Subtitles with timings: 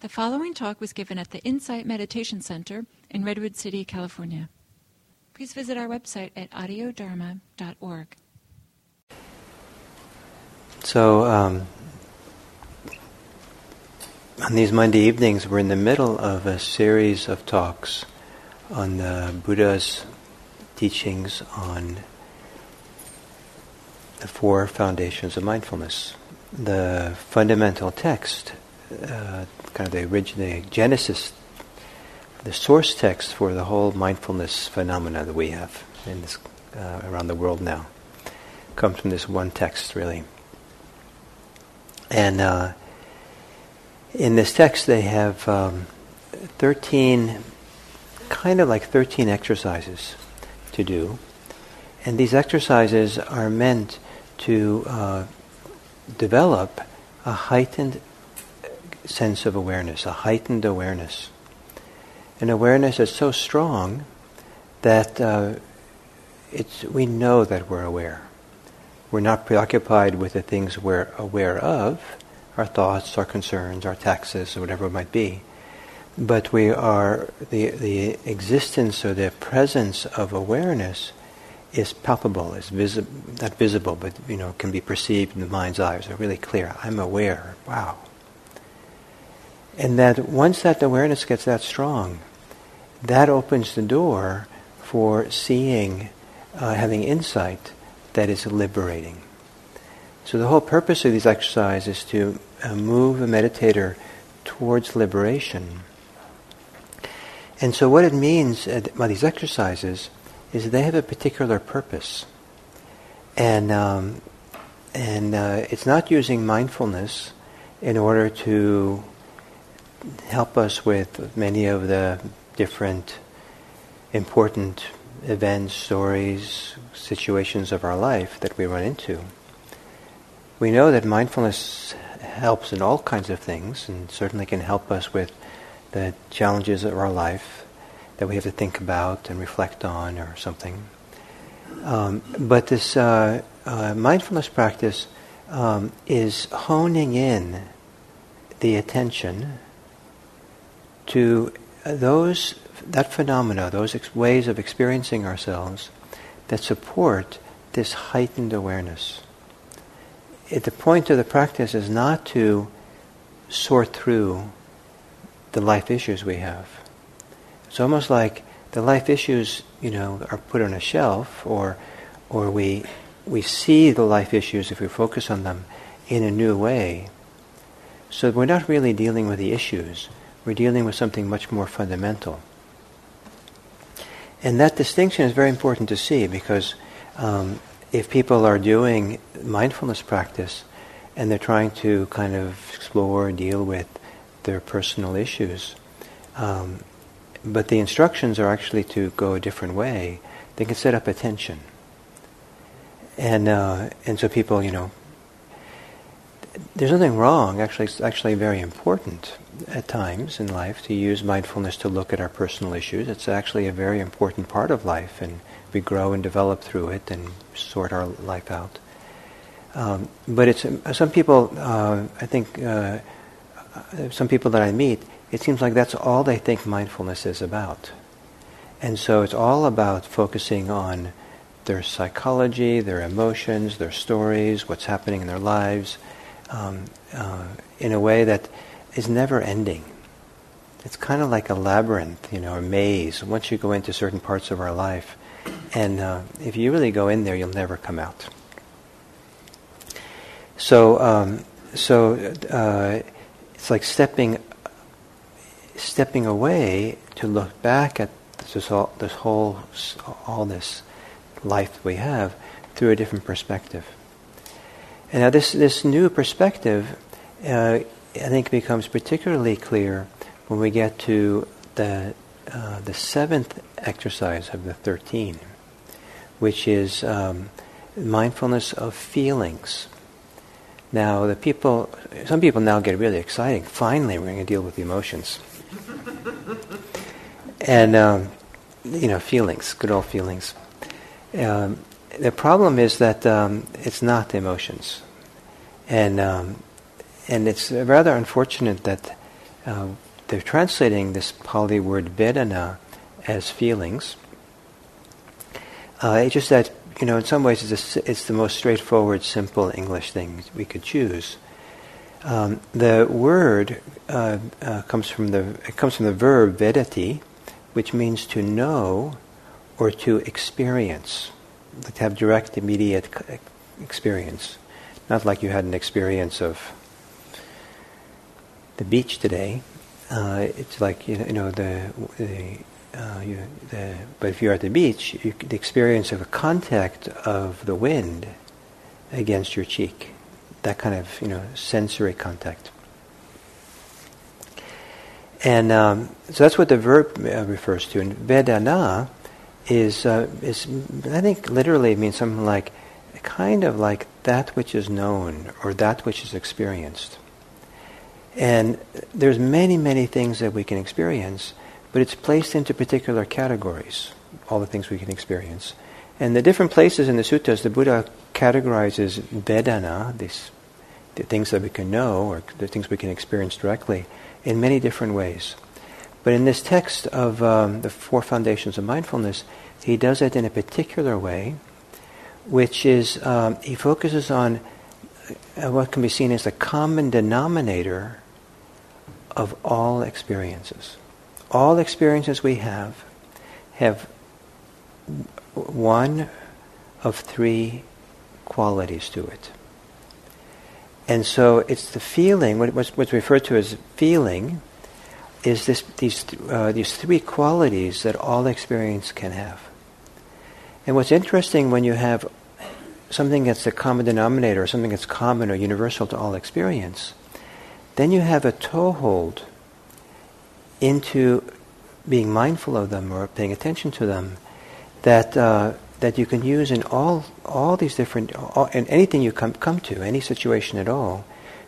[0.00, 4.48] The following talk was given at the Insight Meditation Center in Redwood City, California.
[5.34, 8.16] Please visit our website at audiodharma.org.
[10.82, 11.66] So, um,
[14.42, 18.06] on these Monday evenings, we're in the middle of a series of talks
[18.70, 20.06] on the Buddha's
[20.76, 21.98] teachings on
[24.20, 26.14] the four foundations of mindfulness.
[26.50, 28.54] The fundamental text,
[28.90, 29.44] uh,
[29.74, 31.32] kind of the original Genesis,
[32.44, 36.38] the source text for the whole mindfulness phenomena that we have in this,
[36.76, 37.86] uh, around the world now,
[38.76, 40.24] comes from this one text, really.
[42.10, 42.72] And uh,
[44.14, 45.86] in this text, they have um,
[46.58, 47.38] 13,
[48.28, 50.16] kind of like 13 exercises
[50.72, 51.18] to do.
[52.04, 53.98] And these exercises are meant
[54.38, 55.26] to uh,
[56.18, 56.80] develop
[57.24, 58.00] a heightened
[59.10, 61.30] sense of awareness, a heightened awareness.
[62.40, 64.04] An awareness that's so strong
[64.82, 65.54] that uh,
[66.52, 68.22] it's, we know that we're aware.
[69.10, 72.00] We're not preoccupied with the things we're aware of,
[72.56, 75.42] our thoughts, our concerns, our taxes, or whatever it might be.
[76.16, 81.12] But we are, the, the existence or the presence of awareness
[81.72, 83.06] is palpable, is visi-
[83.40, 86.00] not visible, but you know, can be perceived in the mind's eye.
[86.00, 86.76] So really clear.
[86.82, 87.54] I'm aware.
[87.66, 87.98] Wow.
[89.78, 92.20] And that once that awareness gets that strong,
[93.02, 94.46] that opens the door
[94.82, 96.10] for seeing,
[96.54, 97.72] uh, having insight
[98.12, 99.22] that is liberating.
[100.24, 103.96] So the whole purpose of these exercises is to uh, move a meditator
[104.44, 105.80] towards liberation.
[107.60, 110.10] And so what it means uh, by these exercises
[110.52, 112.26] is they have a particular purpose.
[113.36, 114.22] And, um,
[114.94, 117.32] and uh, it's not using mindfulness
[117.80, 119.02] in order to
[120.28, 122.20] help us with many of the
[122.56, 123.18] different
[124.12, 124.86] important
[125.24, 129.20] events, stories, situations of our life that we run into.
[130.58, 135.12] We know that mindfulness helps in all kinds of things and certainly can help us
[135.12, 135.32] with
[135.92, 137.64] the challenges of our life
[138.18, 140.82] that we have to think about and reflect on or something.
[141.82, 145.06] Um, but this uh, uh, mindfulness practice
[145.48, 147.62] um, is honing in
[148.60, 149.58] the attention
[151.10, 151.52] to
[151.84, 152.54] those
[152.86, 155.90] that phenomena, those ex- ways of experiencing ourselves
[156.48, 157.38] that support
[157.72, 159.20] this heightened awareness.
[160.48, 162.68] It, the point of the practice is not to
[163.48, 164.50] sort through
[165.52, 166.68] the life issues we have.
[167.66, 171.76] It's almost like the life issues, you know, are put on a shelf, or,
[172.28, 172.84] or we,
[173.26, 175.64] we see the life issues if we focus on them
[176.08, 177.08] in a new way.
[178.10, 180.08] So we're not really dealing with the issues.
[180.44, 182.40] We're dealing with something much more fundamental.
[184.42, 186.74] And that distinction is very important to see because
[187.18, 187.60] um,
[187.92, 190.64] if people are doing mindfulness practice
[191.14, 193.86] and they're trying to kind of explore, deal with
[194.44, 195.74] their personal issues,
[196.36, 196.80] um,
[197.44, 200.20] but the instructions are actually to go a different way.
[200.56, 201.60] They can set up attention.
[203.18, 204.90] And, uh, and so people, you know,
[206.74, 207.60] there's nothing wrong.
[207.60, 209.36] Actually, it's actually very important
[209.68, 213.08] at times in life to use mindfulness to look at our personal issues.
[213.08, 215.40] It's actually a very important part of life, and
[215.72, 218.78] we grow and develop through it and sort our life out.
[219.74, 220.66] Um, but it's
[220.96, 221.52] some people.
[221.56, 222.98] Uh, I think uh,
[224.10, 225.00] some people that I meet
[225.30, 227.92] it seems like that's all they think mindfulness is about.
[228.82, 231.12] And so it's all about focusing on
[231.66, 235.98] their psychology, their emotions, their stories, what's happening in their lives,
[236.48, 237.46] um, uh,
[237.78, 238.48] in a way that
[238.94, 239.84] is never ending.
[240.84, 243.22] It's kind of like a labyrinth, you know, a maze.
[243.22, 245.16] Once you go into certain parts of our life,
[245.74, 248.28] and uh, if you really go in there, you'll never come out.
[250.56, 252.14] So, um, so
[252.50, 253.02] uh,
[253.54, 254.38] it's like stepping
[255.80, 258.10] stepping away to look back at
[258.52, 259.58] this, all, this whole,
[260.26, 260.82] all this
[261.42, 262.34] life that we have
[262.74, 263.86] through a different perspective.
[265.12, 266.96] And now this, this new perspective,
[267.46, 267.80] uh,
[268.14, 270.06] I think becomes particularly clear
[270.48, 271.46] when we get to
[271.76, 272.14] the,
[272.52, 275.38] uh, the seventh exercise of the 13,
[276.38, 277.50] which is um,
[277.96, 279.86] mindfulness of feelings.
[280.92, 281.88] Now, the people,
[282.26, 283.62] some people now get really exciting.
[283.62, 285.38] Finally, we're going to deal with emotions
[287.60, 288.28] and um,
[288.84, 290.54] you know feelings, good old feelings.
[291.34, 291.78] Um,
[292.18, 295.02] the problem is that um, it's not the emotions,
[295.88, 296.62] and um,
[297.30, 299.16] and it's rather unfortunate that
[299.64, 299.88] uh,
[300.26, 302.78] they're translating this Pali word Vedana
[303.26, 304.16] as feelings.
[306.02, 309.22] Uh, it's just that, you know, in some ways it's, a, it's the most straightforward,
[309.22, 311.36] simple English thing we could choose.
[312.24, 317.22] Um, the word uh, uh, comes from the it comes from the verb vedati,
[317.72, 319.16] which means to know
[319.78, 321.30] or to experience,
[321.94, 323.08] to have direct, immediate
[323.80, 324.58] experience.
[325.08, 326.72] Not like you had an experience of
[328.80, 329.60] the beach today.
[330.10, 332.58] Uh, it's like you know the, the,
[332.94, 333.38] uh, you,
[333.68, 337.74] the, but if you're at the beach, you, the experience of a contact of the
[337.74, 338.26] wind
[339.12, 340.14] against your cheek,
[340.62, 342.70] that kind of you know sensory contact.
[345.44, 348.00] And um, so that's what the verb uh, refers to.
[348.00, 349.10] And vedana
[349.68, 350.66] is uh, is
[351.04, 352.72] I think literally means something like
[353.22, 357.18] kind of like that which is known or that which is experienced.
[358.40, 358.78] And
[359.12, 361.52] there's many, many things that we can experience,
[361.92, 364.12] but it's placed into particular categories,
[364.48, 365.74] all the things we can experience.
[366.18, 370.50] And the different places in the suttas, the Buddha categorizes vedana, these
[371.16, 374.06] the things that we can know or the things we can experience directly,
[374.42, 375.54] in many different ways.
[376.24, 379.44] But in this text of um, the Four Foundations of Mindfulness,
[379.82, 381.56] he does it in a particular way,
[382.46, 384.60] which is um, he focuses on
[385.56, 388.20] uh, what can be seen as the common denominator
[389.36, 390.96] of all experiences.
[391.50, 393.04] All experiences we have
[393.74, 394.02] have
[395.54, 396.28] one
[397.02, 397.82] of three
[398.44, 399.50] qualities to it.
[401.08, 404.62] And so it's the feeling, what's, what's referred to as feeling,
[405.42, 409.60] is this, these, uh, these three qualities that all experience can have.
[410.86, 412.26] And what's interesting when you have
[413.10, 417.12] something that's the common denominator, or something that's common or universal to all experience,
[418.00, 419.44] then you have a toehold
[420.80, 421.44] into
[422.08, 424.38] being mindful of them or paying attention to them
[425.02, 429.32] that uh, that you can use in all all these different all, in anything you
[429.32, 431.26] come come to any situation at all.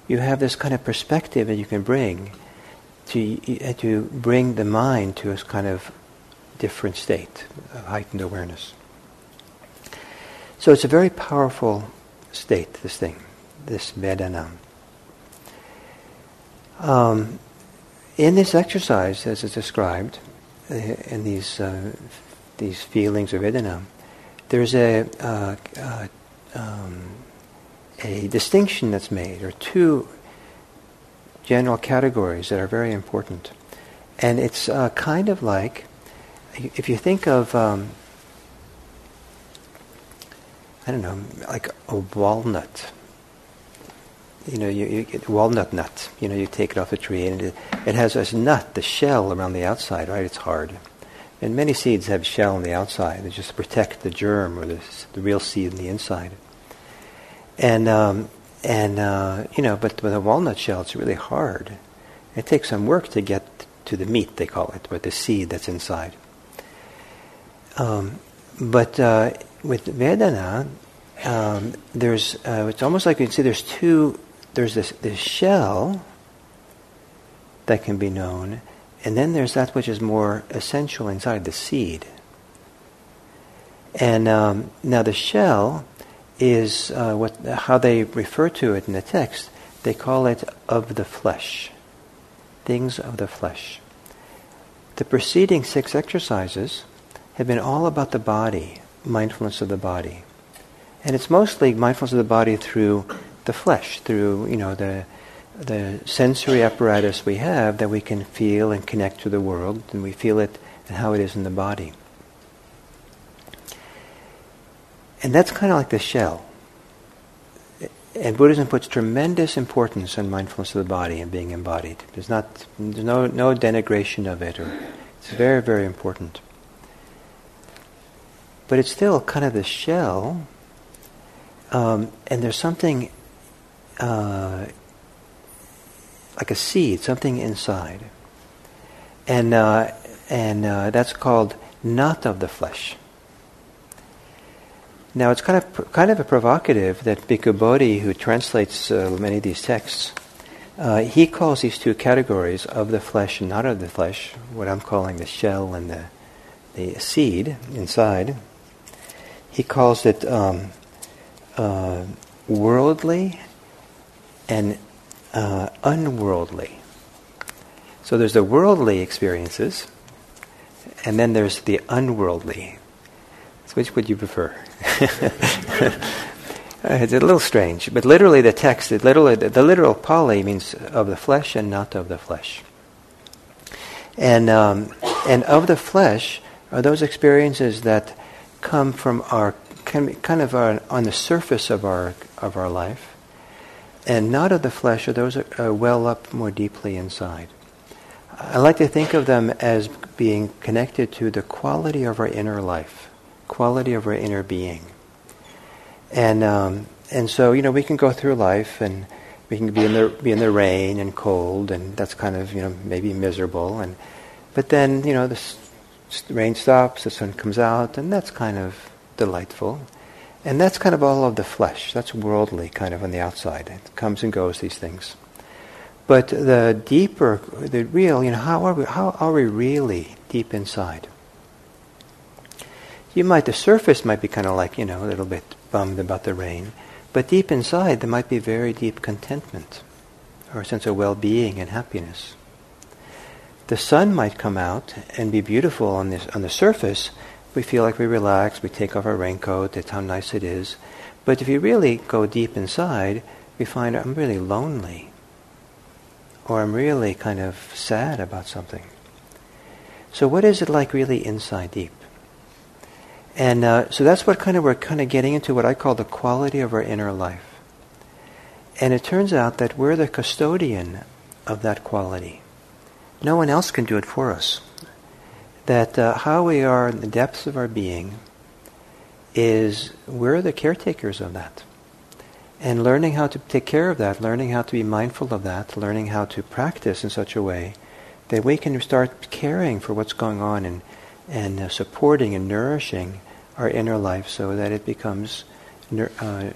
[0.09, 2.33] You have this kind of perspective that you can bring
[3.09, 3.37] to
[3.75, 5.93] to bring the mind to a kind of
[6.59, 7.45] different state
[7.75, 8.73] of heightened awareness.
[10.59, 11.91] So it's a very powerful
[12.33, 13.17] state, this thing,
[13.67, 14.62] this Vedana.
[16.83, 17.39] Um,
[18.17, 20.19] in this exercise, as it's described,
[20.69, 21.93] uh, in these uh,
[22.59, 23.83] these feelings of Vedana,
[24.49, 26.09] there's a uh, uh,
[26.57, 27.03] um,
[28.03, 30.09] a distinction that's made, or two
[31.45, 33.53] general categories that are very important,
[34.19, 35.87] and it's uh, kind of like
[36.55, 37.91] if you think of um,
[40.85, 42.91] I don't know, like a walnut.
[44.47, 46.11] You know, you, you get walnut nut.
[46.21, 47.55] You know, you take it off the tree, and it,
[47.87, 50.09] it has this nut, the shell around the outside.
[50.09, 50.73] Right, it's hard.
[51.41, 53.25] And many seeds have shell on the outside.
[53.25, 54.81] They just protect the germ or the,
[55.13, 56.31] the real seed on the inside.
[57.59, 58.29] And um,
[58.65, 61.79] and uh, you know, but with a walnut shell, it's really hard.
[62.37, 65.51] It takes some work to get to the meat, they call it, but the seed
[65.51, 66.15] that's inside.
[67.77, 68.19] Um,
[68.61, 70.69] but uh, with Vedana,
[71.25, 74.19] um, there's uh, it's almost like you can see there's two.
[74.55, 76.05] There's this this shell
[77.67, 78.61] that can be known,
[79.05, 82.07] and then there's that which is more essential inside the seed.
[83.95, 85.85] And um, now the shell
[86.39, 89.51] is uh, what how they refer to it in the text.
[89.83, 91.71] They call it of the flesh,
[92.65, 93.81] things of the flesh.
[94.97, 96.85] The preceding six exercises
[97.35, 100.25] have been all about the body, mindfulness of the body.
[101.05, 103.07] And it's mostly mindfulness of the body through
[103.45, 105.05] the flesh, through, you know, the,
[105.59, 110.03] the sensory apparatus we have that we can feel and connect to the world, and
[110.03, 110.59] we feel it
[110.89, 111.93] and how it is in the body.
[115.23, 116.45] And that's kind of like the shell.
[118.15, 121.99] And Buddhism puts tremendous importance on mindfulness of the body and being embodied.
[122.13, 124.71] There's not, there's no, no denigration of it, or
[125.19, 126.41] it's very, very important
[128.73, 130.47] but it's still kind of the shell.
[131.73, 133.11] Um, and there's something
[134.01, 134.67] uh,
[136.37, 138.01] like a seed, something inside,
[139.27, 139.91] and uh,
[140.29, 142.97] and uh, that's called not of the flesh.
[145.15, 149.37] Now it's kind of kind of a provocative that Bhikkhu Bodhi, who translates uh, many
[149.37, 150.13] of these texts,
[150.79, 154.69] uh, he calls these two categories of the flesh and not of the flesh, what
[154.69, 156.05] I'm calling the shell and the
[156.75, 158.37] the seed inside
[159.53, 160.71] he calls it um,
[161.57, 162.05] uh,
[162.49, 163.39] worldly
[164.49, 164.79] and
[165.33, 166.79] uh, unworldly.
[168.03, 169.87] So there's the worldly experiences,
[171.05, 172.79] and then there's the unworldly.
[173.67, 174.55] So which would you prefer?
[176.85, 181.17] it's a little strange, but literally the text, literally, the literal Pali means of the
[181.17, 182.63] flesh and not of the flesh.
[184.19, 184.95] And, um,
[185.27, 188.19] and of the flesh are those experiences that
[188.61, 193.12] come from our kind of our, on the surface of our of our life,
[194.07, 197.49] and not of the flesh are those that uh, well up more deeply inside.
[198.39, 202.61] I like to think of them as being connected to the quality of our inner
[202.61, 203.11] life,
[203.47, 204.83] quality of our inner being,
[206.11, 209.07] and um, and so you know we can go through life and
[209.51, 212.53] we can be in the be in the rain and cold and that's kind of
[212.53, 213.97] you know maybe miserable and
[214.55, 215.39] but then you know the
[216.31, 219.81] rain stops, the sun comes out, and that's kind of delightful.
[220.45, 221.93] And that's kind of all of the flesh.
[221.93, 223.69] That's worldly, kind of on the outside.
[223.69, 225.17] It comes and goes, these things.
[226.07, 230.53] But the deeper, the real, you know, how are we, how are we really deep
[230.53, 231.07] inside?
[233.15, 235.99] You might, the surface might be kind of like, you know, a little bit bummed
[235.99, 236.73] about the rain.
[237.13, 239.83] But deep inside, there might be very deep contentment
[240.55, 242.35] or a sense of well-being and happiness.
[243.69, 247.11] The sun might come out and be beautiful on, this, on the surface,
[247.55, 250.77] we feel like we relax, we take off our raincoat, that's how nice it is.
[251.25, 253.23] But if you really go deep inside,
[253.59, 255.11] we find I'm really lonely.
[256.47, 258.85] Or I'm really kind of sad about something.
[260.13, 261.93] So what is it like really inside deep?
[263.37, 265.95] And uh, so that's what kind of we're kind of getting into what I call
[265.95, 267.61] the quality of our inner life.
[268.81, 271.01] And it turns out that we're the custodian
[271.47, 272.43] of that quality.
[273.23, 274.61] No one else can do it for us
[275.67, 278.15] that uh, how we are in the depths of our being
[279.35, 281.63] is we're the caretakers of that.
[282.61, 285.77] And learning how to take care of that, learning how to be mindful of that,
[285.77, 287.75] learning how to practice in such a way
[288.29, 290.83] that we can start caring for what's going on and,
[291.29, 293.21] and uh, supporting and nourishing
[293.57, 295.45] our inner life so that it becomes
[295.91, 296.51] nur- uh,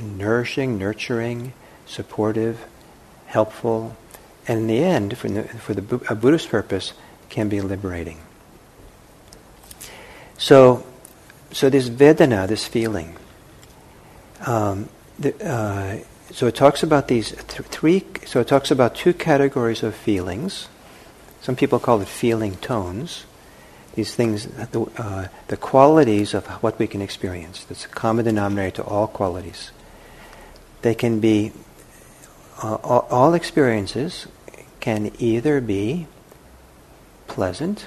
[0.00, 1.52] nourishing, nurturing,
[1.86, 2.64] supportive,
[3.26, 3.96] helpful,
[4.46, 6.92] and in the end, for the, for the Buddhist purpose,
[7.28, 8.18] can be liberating.
[10.38, 10.84] So,
[11.52, 13.16] so this Vedana, this feeling,
[14.46, 14.88] um,
[15.18, 15.98] the, uh,
[16.32, 20.68] so it talks about these th- three, so it talks about two categories of feelings.
[21.40, 23.24] Some people call it feeling tones.
[23.94, 27.64] These things, the, uh, the qualities of what we can experience.
[27.64, 29.70] That's a common denominator to all qualities.
[30.82, 31.52] They can be,
[32.62, 34.26] uh, all, all experiences
[34.80, 36.06] can either be
[37.26, 37.86] pleasant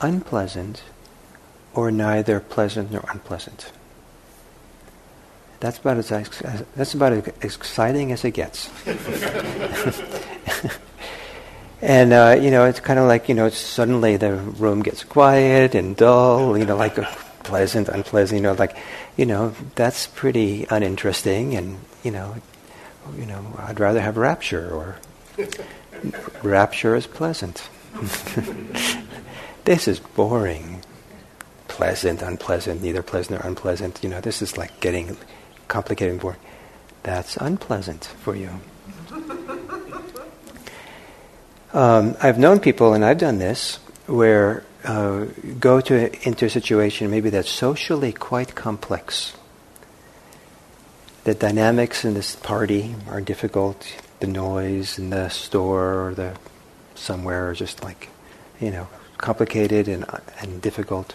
[0.00, 0.82] unpleasant
[1.74, 3.72] or neither pleasant nor unpleasant.
[5.60, 6.08] That's about as,
[6.74, 8.70] that's about as exciting as it gets.
[11.82, 15.74] and uh, you know, it's kind of like you know, suddenly the room gets quiet
[15.74, 16.56] and dull.
[16.56, 16.96] You know, like
[17.44, 18.38] pleasant, unpleasant.
[18.38, 18.74] You know, like
[19.18, 21.54] you know, that's pretty uninteresting.
[21.54, 22.36] And you know,
[23.18, 24.96] you know, I'd rather have rapture or
[26.42, 27.68] rapture is pleasant.
[29.64, 30.82] this is boring.
[31.68, 34.00] Pleasant, unpleasant, neither pleasant or unpleasant.
[34.02, 35.16] You know, this is like getting
[35.68, 36.38] complicated and boring.
[37.02, 38.50] That's unpleasant for you.
[41.72, 43.76] Um, I've known people, and I've done this,
[44.06, 45.26] where uh,
[45.58, 49.34] go to into a situation maybe that's socially quite complex.
[51.24, 53.86] The dynamics in this party are difficult.
[54.20, 56.36] The noise in the store or the
[56.94, 58.08] somewhere are just like,
[58.58, 58.88] you know,
[59.20, 60.04] complicated and,
[60.40, 61.14] and difficult.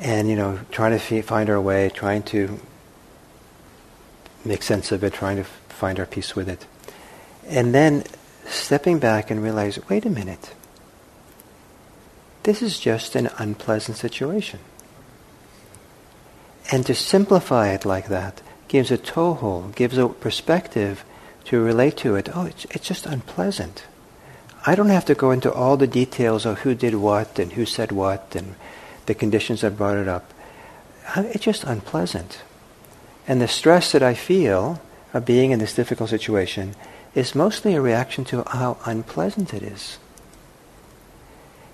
[0.00, 2.60] And, you know, trying to find our way, trying to
[4.44, 6.66] make sense of it, trying to find our peace with it.
[7.46, 8.04] And then
[8.46, 10.54] stepping back and realize, wait a minute.
[12.42, 14.60] This is just an unpleasant situation.
[16.70, 21.04] And to simplify it like that gives a toehold, gives a perspective
[21.44, 22.28] to relate to it.
[22.34, 23.84] Oh, it's, it's just unpleasant.
[24.66, 27.66] I don't have to go into all the details of who did what and who
[27.66, 28.54] said what and
[29.06, 30.32] the conditions that brought it up.
[31.16, 32.40] It's just unpleasant.
[33.28, 34.80] And the stress that I feel
[35.12, 36.74] of being in this difficult situation
[37.14, 39.98] is mostly a reaction to how unpleasant it is.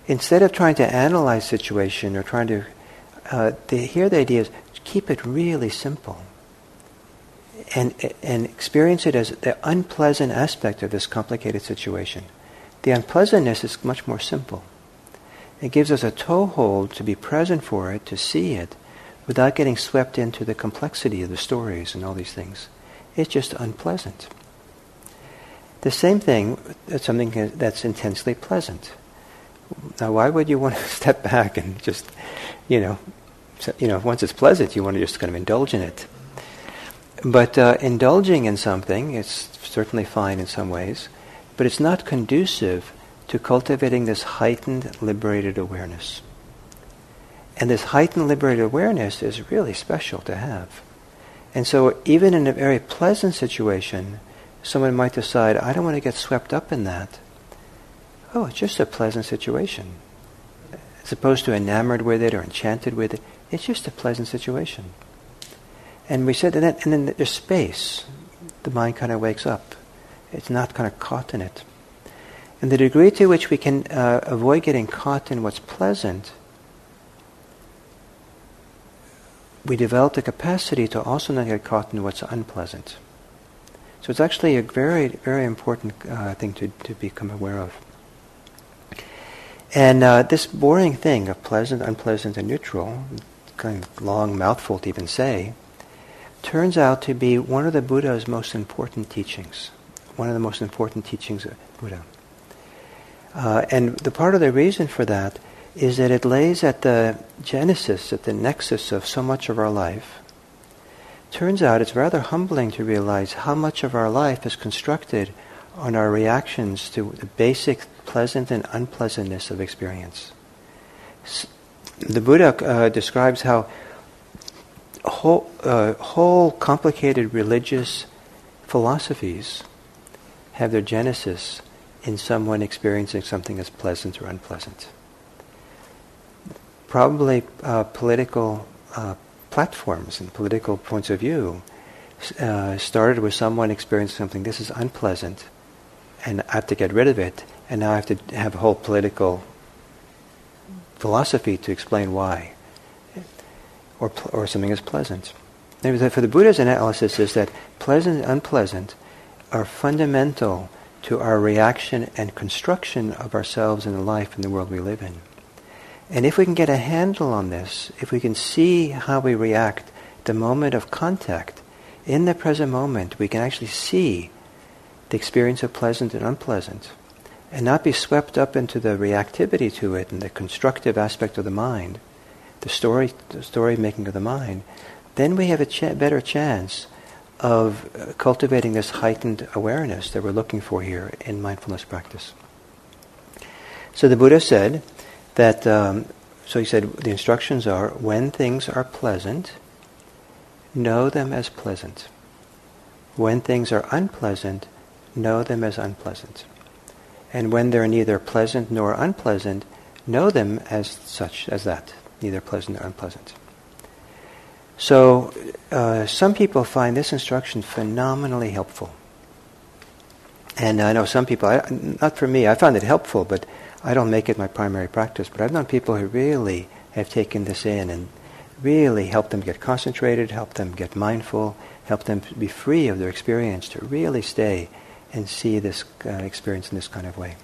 [0.07, 2.65] Instead of trying to analyze situation or trying to,
[3.31, 4.51] uh, the, here the idea is
[4.83, 6.23] keep it really simple
[7.77, 12.25] and, and experience it as the unpleasant aspect of this complicated situation.
[12.83, 14.63] The unpleasantness is much more simple.
[15.61, 18.77] It gives us a toehold to be present for it, to see it,
[19.27, 22.69] without getting swept into the complexity of the stories and all these things.
[23.17, 24.29] It's just unpleasant.
[25.83, 28.93] The same thing, that's something that's intensely pleasant.
[30.01, 32.11] Now, why would you want to step back and just,
[32.69, 32.99] you know,
[33.79, 36.07] you know, once it's pleasant, you want to just kind of indulge in it.
[37.23, 41.09] But uh, indulging in something it's certainly fine in some ways,
[41.61, 42.91] but it's not conducive
[43.29, 46.23] to cultivating this heightened, liberated awareness.
[47.59, 50.81] And this heightened, liberated awareness is really special to have.
[51.55, 54.21] And so, even in a very pleasant situation,
[54.63, 57.19] someone might decide, I don't want to get swept up in that.
[58.33, 59.97] Oh, it's just a pleasant situation.
[61.05, 64.95] As opposed to enamored with it or enchanted with it, it's just a pleasant situation.
[66.09, 68.07] And we said, and then, and then there's space.
[68.63, 69.75] The mind kind of wakes up.
[70.33, 71.65] It's not kind of caught in it.
[72.63, 76.33] And the degree to which we can uh, avoid getting caught in what's pleasant,
[79.65, 82.97] we develop the capacity to also not get caught in what's unpleasant.
[84.03, 87.75] So it's actually a very, very important uh, thing to, to become aware of.
[89.75, 93.05] And uh, this boring thing of pleasant, unpleasant, and neutral,
[93.57, 95.55] kind of long mouthful to even say,
[96.43, 99.71] turns out to be one of the Buddha's most important teachings.
[100.21, 102.05] One of the most important teachings of Buddha.
[103.35, 105.39] Uh, and the part of the reason for that
[105.75, 109.71] is that it lays at the genesis, at the nexus of so much of our
[109.71, 110.19] life.
[111.31, 115.33] Turns out it's rather humbling to realize how much of our life is constructed
[115.75, 120.33] on our reactions to the basic pleasant and unpleasantness of experience.
[121.99, 123.71] The Buddha uh, describes how
[125.03, 128.05] whole, uh, whole complicated religious
[128.67, 129.63] philosophies
[130.61, 131.63] have their genesis
[132.03, 134.89] in someone experiencing something as pleasant or unpleasant.
[136.87, 139.15] Probably uh, political uh,
[139.49, 141.63] platforms and political points of view
[142.39, 145.49] uh, started with someone experiencing something, this is unpleasant,
[146.27, 148.59] and I have to get rid of it, and now I have to have a
[148.59, 149.43] whole political
[150.97, 152.53] philosophy to explain why,
[153.99, 155.33] or, or something is pleasant.
[155.81, 158.95] For the Buddha's analysis is that pleasant and unpleasant
[159.53, 160.71] are fundamental
[161.03, 165.03] to our reaction and construction of ourselves and the life in the world we live
[165.03, 165.15] in.
[166.11, 169.35] And if we can get a handle on this, if we can see how we
[169.35, 169.91] react
[170.25, 171.63] the moment of contact,
[172.07, 174.31] in the present moment, we can actually see
[175.11, 176.91] the experience of pleasant and unpleasant
[177.53, 181.45] and not be swept up into the reactivity to it and the constructive aspect of
[181.45, 181.99] the mind,
[182.61, 184.63] the story, the story making of the mind,
[185.17, 186.87] then we have a better chance
[187.41, 192.33] of cultivating this heightened awareness that we're looking for here in mindfulness practice.
[193.95, 194.83] So the Buddha said
[195.35, 196.07] that, um,
[196.47, 199.53] so he said, the instructions are when things are pleasant,
[200.75, 202.09] know them as pleasant.
[203.17, 204.67] When things are unpleasant,
[205.17, 206.45] know them as unpleasant.
[207.33, 209.65] And when they're neither pleasant nor unpleasant,
[210.07, 213.35] know them as such as that, neither pleasant nor unpleasant.
[214.81, 215.31] So
[215.71, 218.91] uh, some people find this instruction phenomenally helpful.
[220.57, 221.69] And I know some people, I,
[222.01, 223.45] not for me, I find it helpful, but
[223.85, 225.29] I don't make it my primary practice.
[225.29, 228.09] But I've known people who really have taken this in and
[228.63, 233.11] really helped them get concentrated, helped them get mindful, helped them be free of their
[233.11, 234.71] experience to really stay
[235.13, 237.37] and see this uh, experience in this kind of way.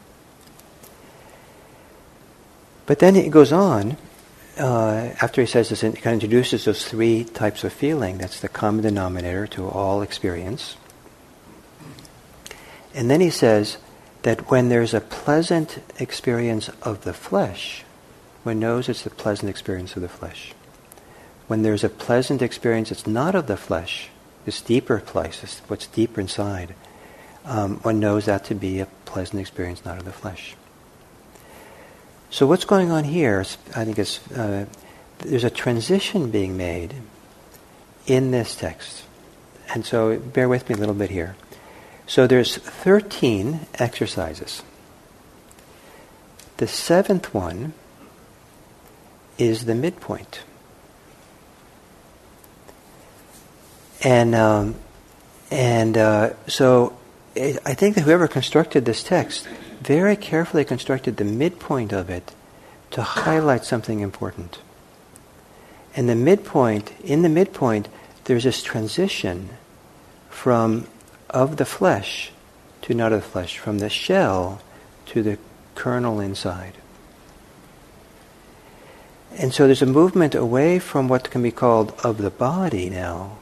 [2.87, 3.99] But then it goes on,
[4.59, 8.19] uh, after he says this, he kind of introduces those three types of feeling.
[8.19, 10.77] That's the common denominator to all experience.
[12.95, 13.77] And then he says
[14.23, 17.85] that when there's a pleasant experience of the flesh,
[18.43, 20.53] one knows it's the pleasant experience of the flesh.
[21.47, 24.09] When there's a pleasant experience that's not of the flesh,
[24.45, 26.75] this deeper place, this, what's deeper inside,
[27.45, 30.57] um, one knows that to be a pleasant experience, not of the flesh.
[32.31, 33.41] So what's going on here?
[33.75, 34.67] I think it's uh,
[35.19, 36.95] there's a transition being made
[38.07, 39.05] in this text,
[39.73, 41.37] and so bear with me a little bit here.
[42.07, 44.63] So there's 13 exercises.
[46.59, 47.75] The seventh one
[49.39, 50.41] is the midpoint.
[54.03, 54.77] And um,
[55.51, 56.97] and uh, so
[57.37, 59.49] I think that whoever constructed this text
[59.87, 62.33] very carefully constructed the midpoint of it
[62.91, 64.59] to highlight something important.
[65.95, 67.89] And the midpoint, in the midpoint,
[68.25, 69.51] there's this transition
[70.29, 70.89] from
[71.31, 72.33] of the flesh
[72.83, 74.61] to not of the flesh, from the shell
[75.07, 75.39] to the
[75.77, 76.75] kernel inside.
[79.39, 83.39] And so there's a movement away from what can be called of the body now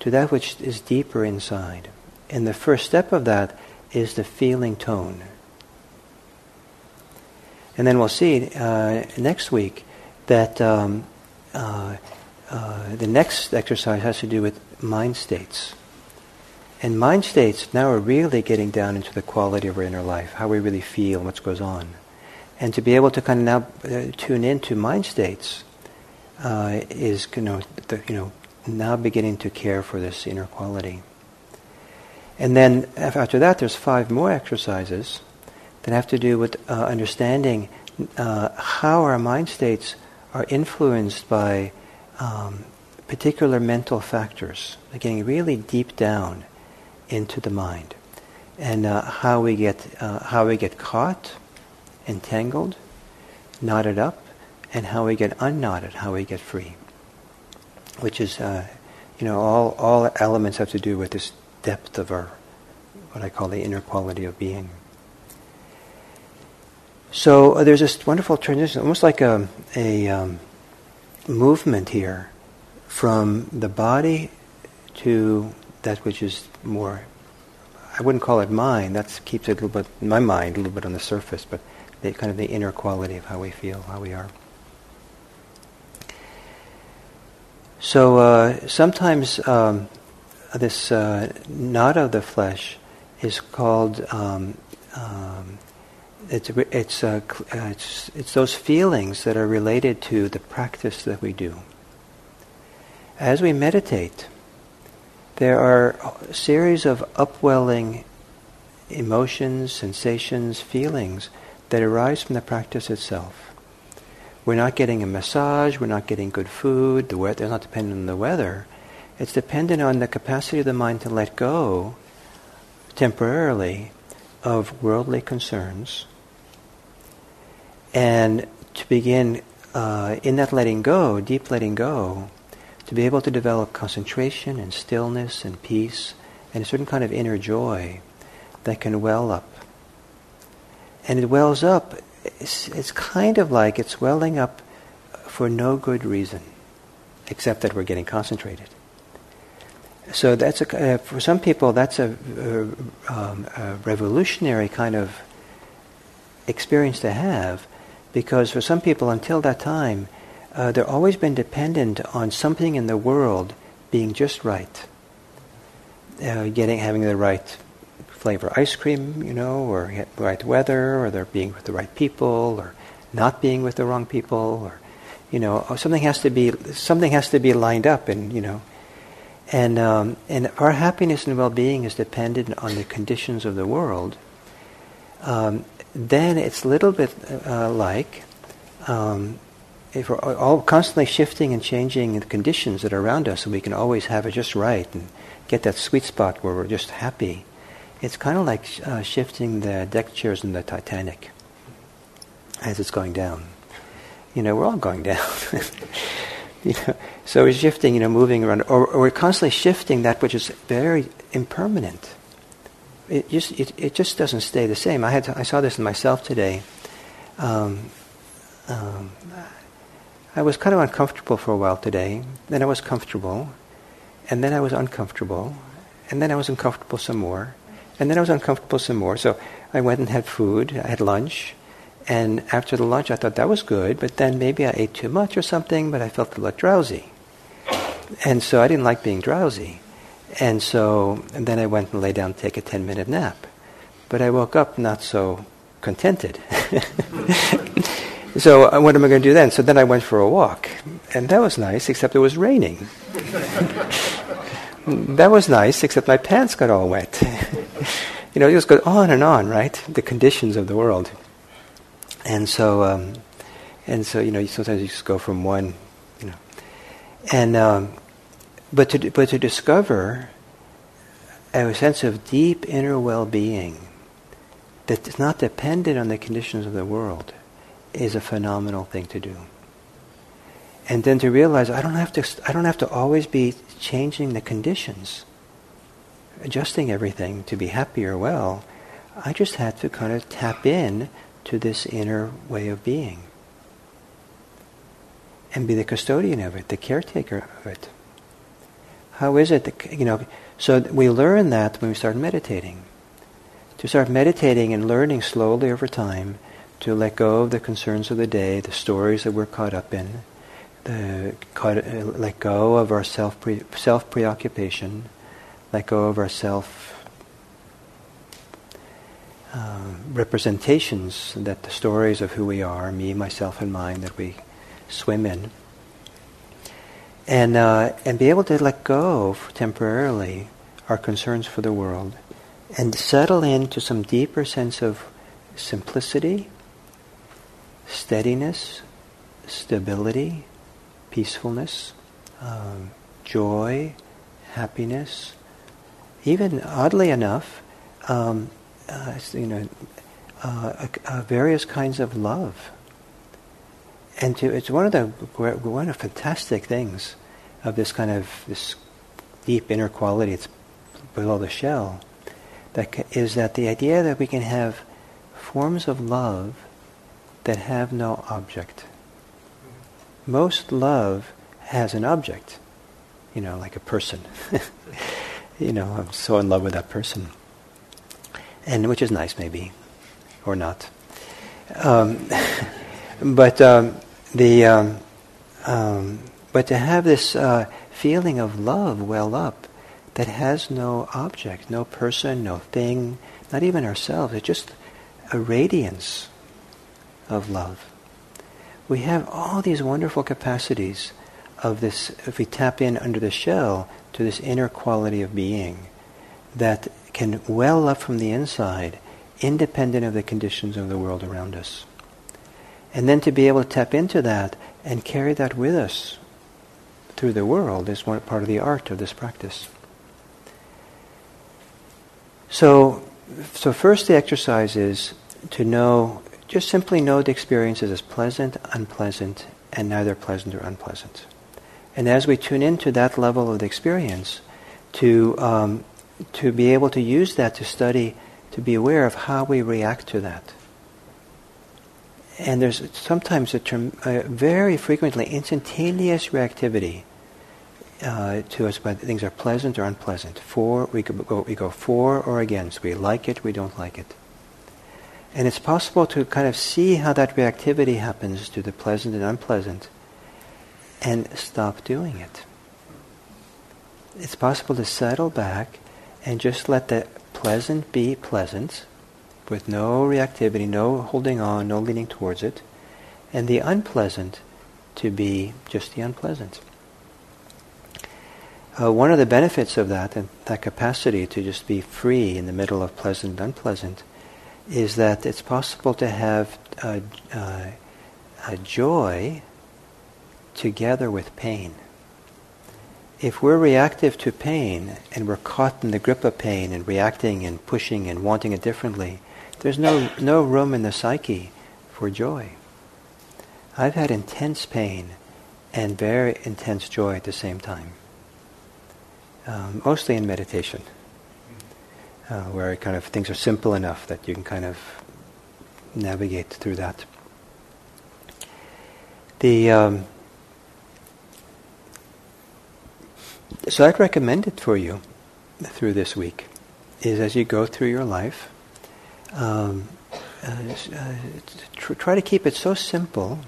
[0.00, 1.88] to that which is deeper inside.
[2.28, 3.58] And the first step of that
[3.92, 5.22] is the feeling tone.
[7.78, 9.84] And then we'll see uh, next week
[10.26, 11.04] that um,
[11.54, 11.96] uh,
[12.50, 15.74] uh, the next exercise has to do with mind states.
[16.82, 20.32] And mind states, now we're really getting down into the quality of our inner life,
[20.34, 21.88] how we really feel, what goes on.
[22.60, 25.62] And to be able to kind of now uh, tune into mind states
[26.42, 28.32] uh, is, you know, the, you know,
[28.66, 31.02] now beginning to care for this inner quality.
[32.40, 35.20] And then after that, there's five more exercises
[35.82, 37.68] that have to do with uh, understanding
[38.16, 39.96] uh, how our mind states
[40.34, 41.72] are influenced by
[42.20, 42.64] um,
[43.06, 46.44] particular mental factors, getting really deep down
[47.08, 47.94] into the mind,
[48.58, 51.32] and uh, how we get uh, how we get caught,
[52.06, 52.76] entangled,
[53.62, 54.22] knotted up,
[54.72, 56.74] and how we get unknotted, how we get free.
[58.00, 58.66] Which is, uh,
[59.18, 62.30] you know, all all elements have to do with this depth of our
[63.12, 64.68] what I call the inner quality of being.
[67.10, 70.40] So uh, there's this wonderful transition, almost like a, a um,
[71.26, 72.30] movement here
[72.86, 74.30] from the body
[74.96, 77.02] to that which is more,
[77.98, 80.72] I wouldn't call it mind, that keeps it a little bit, my mind, a little
[80.72, 81.60] bit on the surface, but
[82.02, 84.28] the kind of the inner quality of how we feel, how we are.
[87.80, 89.88] So uh, sometimes um,
[90.54, 92.76] this uh, not of the flesh
[93.22, 94.58] is called um,
[94.94, 95.58] um,
[96.30, 97.20] it's it's, uh,
[97.52, 101.56] uh, it's it's those feelings that are related to the practice that we do.
[103.18, 104.28] As we meditate,
[105.36, 105.96] there are
[106.28, 108.04] a series of upwelling
[108.90, 111.30] emotions, sensations, feelings
[111.70, 113.54] that arise from the practice itself.
[114.44, 118.00] We're not getting a massage, we're not getting good food, the weather, it's not dependent
[118.00, 118.66] on the weather.
[119.18, 121.96] It's dependent on the capacity of the mind to let go
[122.94, 123.92] temporarily
[124.42, 126.06] of worldly concerns
[127.94, 129.42] and to begin
[129.74, 132.30] uh, in that letting go, deep letting go,
[132.86, 136.14] to be able to develop concentration and stillness and peace
[136.54, 138.00] and a certain kind of inner joy
[138.64, 139.48] that can well up.
[141.06, 144.62] And it wells up, it's, it's kind of like it's welling up
[145.24, 146.40] for no good reason,
[147.28, 148.68] except that we're getting concentrated
[150.12, 155.20] so that's a, uh, for some people that's a, a, um, a, revolutionary kind of
[156.46, 157.66] experience to have
[158.18, 160.08] because for some people until that time
[160.52, 163.54] uh, they've always been dependent on something in the world
[163.92, 164.86] being just right.
[166.20, 167.56] Uh, getting having the right
[168.08, 171.94] flavor ice cream you know or the right weather or they're being with the right
[171.94, 172.74] people or
[173.12, 174.80] not being with the wrong people or
[175.30, 178.60] you know something has to be something has to be lined up and you know.
[179.50, 184.18] And, um, and our happiness and well-being is dependent on the conditions of the world,
[185.22, 185.64] um,
[185.98, 187.12] then it's a little bit
[187.44, 188.22] uh, like
[188.86, 189.40] um,
[189.92, 193.60] if we're all constantly shifting and changing the conditions that are around us, so we
[193.60, 195.08] can always have it just right and
[195.48, 197.44] get that sweet spot where we're just happy.
[198.00, 201.30] It's kind of like uh, shifting the deck chairs in the Titanic
[202.62, 203.44] as it's going down.
[204.34, 205.26] You know, we're all going down.
[206.62, 210.22] you know, so we're shifting, you know, moving around, or, or, we're constantly shifting that
[210.22, 212.14] which is very impermanent.
[213.08, 215.04] It just it, it just doesn't stay the same.
[215.04, 216.62] I had to, I saw this in myself today.
[217.38, 217.90] Um,
[218.68, 219.10] um,
[220.36, 222.22] I was kind of uncomfortable for a while today.
[222.48, 223.48] Then I was comfortable,
[224.28, 225.54] and then I was uncomfortable,
[226.10, 227.54] and then I was uncomfortable some more,
[227.98, 229.16] and then I was uncomfortable some more.
[229.16, 229.40] So
[229.72, 230.76] I went and had food.
[230.76, 231.54] I had lunch,
[232.06, 235.08] and after the lunch, I thought that was good, but then maybe I ate too
[235.08, 237.10] much or something, but I felt a little drowsy.
[238.24, 239.80] And so I didn't like being drowsy.
[240.40, 243.46] And so and then I went and lay down to take a 10 minute nap.
[244.08, 245.44] But I woke up not so
[245.80, 246.40] contented.
[248.36, 249.50] so uh, what am I going to do then?
[249.50, 250.68] So then I went for a walk.
[251.14, 252.86] And that was nice, except it was raining.
[254.86, 257.22] that was nice, except my pants got all wet.
[258.34, 259.72] you know, it just goes on and on, right?
[259.88, 261.10] The conditions of the world.
[262.24, 263.14] And so, um,
[263.86, 265.74] and so, you know, sometimes you just go from one,
[266.20, 266.34] you know,
[267.32, 267.92] and um,
[268.72, 270.30] but to but to discover
[271.54, 273.78] a sense of deep inner well-being
[274.86, 277.32] that's not dependent on the conditions of the world
[277.94, 279.36] is a phenomenal thing to do.
[280.88, 284.32] And then to realize I don't have to I don't have to always be changing
[284.32, 285.24] the conditions,
[286.42, 288.64] adjusting everything to be happy or well.
[289.16, 291.10] I just have to kind of tap in
[291.44, 293.20] to this inner way of being
[295.54, 297.88] and be the custodian of it, the caretaker of it.
[299.18, 300.24] How is it that, you know,
[300.58, 302.82] so we learn that when we start meditating.
[303.78, 306.38] to start meditating and learning slowly over time
[306.80, 309.92] to let go of the concerns of the day, the stories that we're caught up
[309.92, 310.22] in,
[310.84, 315.08] the, caught, uh, let go of our self pre, self preoccupation,
[315.72, 317.04] let go of our self
[319.52, 324.36] uh, representations that the stories of who we are, me, myself, and mine, that we
[324.88, 325.50] swim in,
[327.28, 330.48] and uh, and be able to let go temporarily
[330.88, 332.16] our concerns for the world,
[332.78, 335.04] and settle into some deeper sense of
[335.54, 336.48] simplicity,
[337.86, 338.80] steadiness,
[339.46, 340.44] stability,
[341.10, 341.92] peacefulness,
[342.40, 342.90] um,
[343.24, 343.92] joy,
[344.52, 345.34] happiness,
[346.24, 347.62] even oddly enough,
[348.08, 348.48] um,
[348.88, 349.68] uh, you know,
[350.42, 350.86] uh,
[351.26, 352.70] various kinds of love.
[354.20, 357.14] And to, it's one of the one of fantastic things
[357.64, 358.74] of this kind of this
[359.46, 360.32] deep inner quality.
[360.32, 360.48] It's
[361.14, 362.00] below the shell.
[362.72, 364.80] That is that the idea that we can have
[365.34, 366.54] forms of love
[367.44, 368.84] that have no object.
[370.26, 372.58] Most love has an object,
[373.34, 374.20] you know, like a person.
[375.58, 377.28] you know, I'm so in love with that person
[378.68, 379.72] and which is nice maybe,
[380.44, 380.88] or not.
[381.74, 382.28] Um,
[383.22, 383.96] but um,
[384.34, 384.98] the um,
[385.66, 386.20] um,
[386.52, 389.66] but to have this uh, feeling of love well up
[390.14, 393.18] that has no object, no person, no thing,
[393.52, 394.34] not even ourselves.
[394.34, 394.72] It's just
[395.32, 396.28] a radiance
[397.28, 397.92] of love.
[398.88, 401.12] We have all these wonderful capacities
[401.62, 405.86] of this, if we tap in under the shell to this inner quality of being
[406.56, 408.98] that can well up from the inside,
[409.40, 411.84] independent of the conditions of the world around us.
[412.94, 416.18] And then to be able to tap into that and carry that with us
[417.16, 419.68] through the world is one part of the art of this practice.
[422.48, 423.02] So,
[423.52, 425.14] so first the exercise is
[425.50, 431.26] to know, just simply know the experiences as pleasant, unpleasant, and neither pleasant or unpleasant.
[431.94, 434.40] And as we tune into that level of the experience,
[434.92, 435.84] to um,
[436.32, 438.16] to be able to use that to study,
[438.52, 440.52] to be aware of how we react to that.
[442.38, 447.02] And there's sometimes a term, uh, very frequently instantaneous reactivity
[448.02, 450.38] uh, to us, but things are pleasant or unpleasant.
[450.38, 452.82] For we go, we go for or against.
[452.82, 454.14] We like it, we don't like it.
[455.34, 459.24] And it's possible to kind of see how that reactivity happens to the pleasant and
[459.24, 459.88] unpleasant
[461.02, 462.44] and stop doing it.
[464.18, 465.78] It's possible to settle back
[466.24, 468.86] and just let the pleasant be pleasant
[469.50, 472.62] with no reactivity, no holding on, no leaning towards it,
[473.32, 474.40] and the unpleasant
[474.96, 476.60] to be just the unpleasant.
[478.80, 482.46] Uh, one of the benefits of that, and that capacity to just be free in
[482.46, 484.02] the middle of pleasant and unpleasant,
[484.70, 487.02] is that it's possible to have a,
[487.34, 487.72] a,
[488.46, 489.42] a joy
[490.54, 491.74] together with pain
[493.20, 497.44] if we're reactive to pain and we're caught in the grip of pain and reacting
[497.44, 499.18] and pushing and wanting it differently,
[499.60, 501.50] there's no, no room in the psyche
[501.92, 502.50] for joy.
[503.76, 505.10] I've had intense pain
[505.72, 507.92] and very intense joy at the same time,
[509.46, 510.82] um, mostly in meditation,
[512.30, 514.78] uh, where kind of things are simple enough that you can kind of
[515.94, 517.04] navigate through that.
[519.40, 520.04] The um,
[523.68, 525.02] So I'd recommend it for you
[525.60, 526.46] through this week,
[527.02, 528.48] is as you go through your life,
[529.32, 529.88] um,
[530.42, 530.56] uh,
[530.94, 531.14] uh,
[531.74, 533.40] tr- try to keep it so simple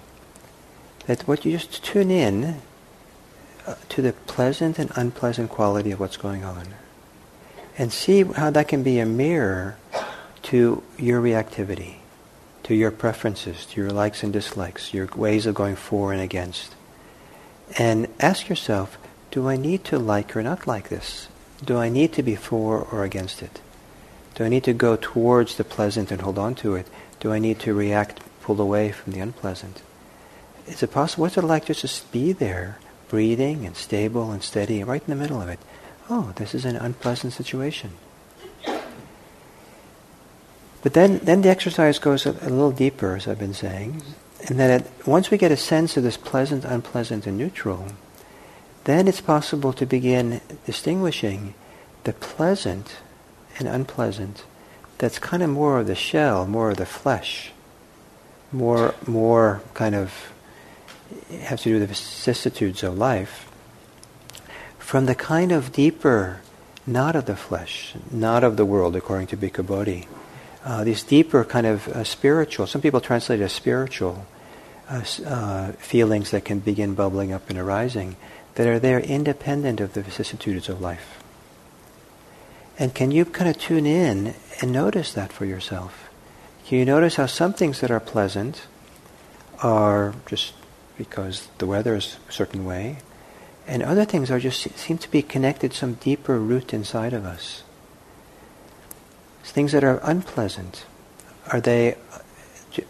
[1.06, 2.60] that what you just tune in
[3.66, 6.68] uh, to the pleasant and unpleasant quality of what's going on,
[7.78, 9.76] and see how that can be a mirror
[10.42, 11.96] to your reactivity,
[12.62, 16.74] to your preferences, to your likes and dislikes, your ways of going for and against,
[17.78, 18.98] and ask yourself
[19.30, 21.28] do I need to like or not like this?
[21.64, 23.60] Do I need to be for or against it?
[24.40, 26.86] Do I need to go towards the pleasant and hold on to it?
[27.20, 29.82] Do I need to react, pull away from the unpleasant?
[30.66, 31.20] Is it possible?
[31.20, 32.78] What's it like just to be there,
[33.10, 35.58] breathing and stable and steady, right in the middle of it?
[36.08, 37.90] Oh, this is an unpleasant situation.
[40.82, 44.02] But then, then the exercise goes a, a little deeper, as I've been saying,
[44.48, 47.88] and that it, once we get a sense of this pleasant, unpleasant, and neutral,
[48.84, 51.52] then it's possible to begin distinguishing
[52.04, 52.96] the pleasant
[53.58, 54.44] and unpleasant
[55.00, 57.52] that's kind of more of the shell, more of the flesh,
[58.52, 60.12] more, more kind of
[61.42, 63.50] has to do with the vicissitudes of life,
[64.78, 66.42] from the kind of deeper
[66.86, 70.06] not of the flesh, not of the world, according to Bhikkhu Bodhi.
[70.64, 74.26] Uh, these deeper kind of uh, spiritual, some people translate as spiritual
[74.90, 78.16] uh, uh, feelings that can begin bubbling up and arising,
[78.56, 81.22] that are there independent of the vicissitudes of life.
[82.80, 86.08] And can you kind of tune in and notice that for yourself?
[86.64, 88.62] Can you notice how some things that are pleasant
[89.62, 90.54] are just
[90.96, 92.98] because the weather is a certain way,
[93.66, 97.62] and other things are just seem to be connected some deeper root inside of us.
[99.44, 100.84] Things that are unpleasant,
[101.52, 101.96] are they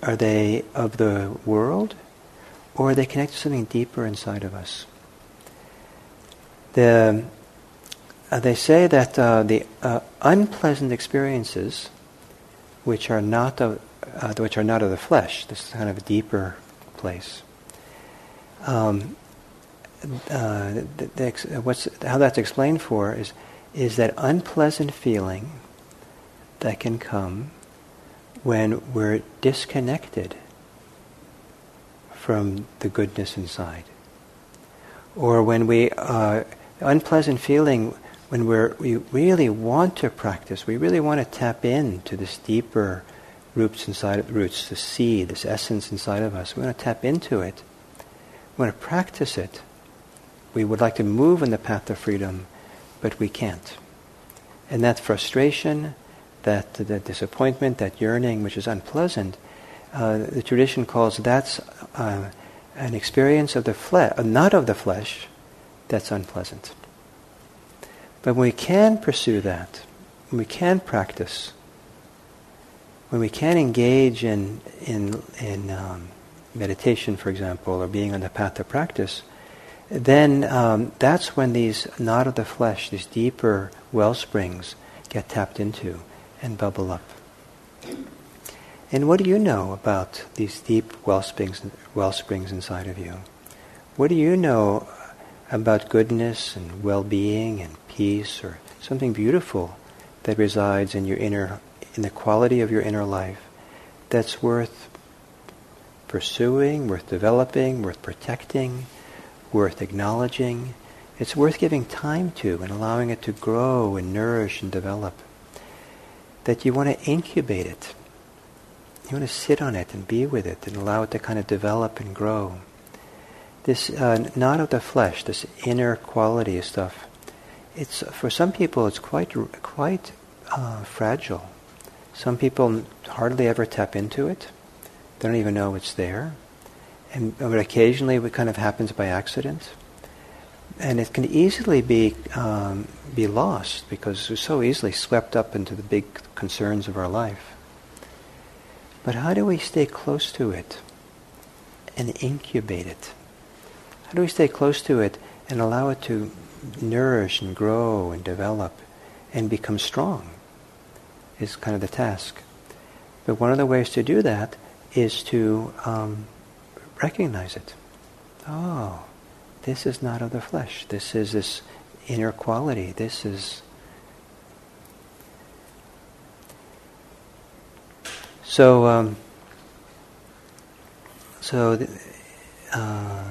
[0.02, 1.94] are they of the world,
[2.74, 4.86] or are they connected to something deeper inside of us?
[6.74, 7.24] The
[8.30, 11.90] uh, they say that uh, the uh, unpleasant experiences,
[12.84, 13.80] which are not of
[14.20, 16.56] uh, which are not of the flesh, this is kind of a deeper
[16.96, 17.42] place,
[18.66, 19.16] um,
[20.30, 23.32] uh, the, the, what's, how that's explained for is,
[23.74, 25.50] is that unpleasant feeling
[26.60, 27.50] that can come
[28.42, 30.34] when we're disconnected
[32.14, 33.84] from the goodness inside.
[35.14, 36.44] Or when we, uh,
[36.80, 37.94] unpleasant feeling
[38.30, 43.04] when we're, we really want to practice, we really want to tap into this deeper
[43.54, 46.56] roots inside, of roots, the seed, this essence inside of us.
[46.56, 47.62] We want to tap into it
[48.60, 49.62] we want to practice it.
[50.52, 52.46] We would like to move in the path of freedom,
[53.00, 53.74] but we can't.
[54.68, 55.94] And that frustration,
[56.42, 59.38] that, that disappointment, that yearning, which is unpleasant,
[59.94, 61.58] uh, the tradition calls that's
[61.94, 62.30] uh,
[62.76, 65.26] an experience of the flesh, uh, not of the flesh,
[65.88, 66.74] that's unpleasant.
[68.22, 69.82] But when we can pursue that,
[70.30, 71.52] when we can practice,
[73.08, 76.08] when we can engage in, in, in um,
[76.54, 79.22] meditation, for example, or being on the path of practice,
[79.90, 84.74] then um, that's when these not of the flesh, these deeper well springs,
[85.08, 86.00] get tapped into
[86.42, 87.02] and bubble up.
[88.92, 91.62] And what do you know about these deep well springs,
[91.94, 93.14] well springs inside of you?
[93.96, 94.88] What do you know
[95.50, 99.76] about goodness and well-being and peace, or something beautiful
[100.22, 101.60] that resides in your inner,
[101.94, 103.42] in the quality of your inner life,
[104.08, 104.88] that's worth
[106.08, 108.86] pursuing, worth developing, worth protecting,
[109.52, 110.74] worth acknowledging.
[111.18, 115.14] It's worth giving time to and allowing it to grow and nourish and develop.
[116.44, 117.94] That you want to incubate it.
[119.04, 121.38] You want to sit on it and be with it and allow it to kind
[121.38, 122.60] of develop and grow.
[123.64, 127.06] This uh, not of the flesh, this inner quality of stuff.
[127.76, 130.12] It's for some people it's quite quite
[130.50, 131.48] uh, fragile.
[132.12, 134.48] Some people hardly ever tap into it
[135.20, 136.32] they don't even know it's there.
[137.12, 139.70] And but occasionally it kind of happens by accident.
[140.78, 145.74] And it can easily be um, be lost because we're so easily swept up into
[145.74, 147.54] the big concerns of our life.
[149.04, 150.78] But how do we stay close to it
[151.96, 153.12] and incubate it?
[154.06, 155.18] How do we stay close to it
[155.50, 156.30] and allow it to
[156.80, 158.76] nourish and grow and develop
[159.32, 160.30] and become strong?
[161.38, 162.42] Is kind of the task.
[163.24, 164.56] But one of the ways to do that
[164.94, 166.26] is to um,
[167.02, 167.74] recognize it.
[168.46, 169.04] Oh,
[169.62, 170.86] this is not of the flesh.
[170.86, 171.62] This is this
[172.08, 172.92] inner quality.
[172.92, 173.62] This is.
[178.44, 179.16] So, um,
[181.40, 181.86] so,
[182.72, 183.24] uh,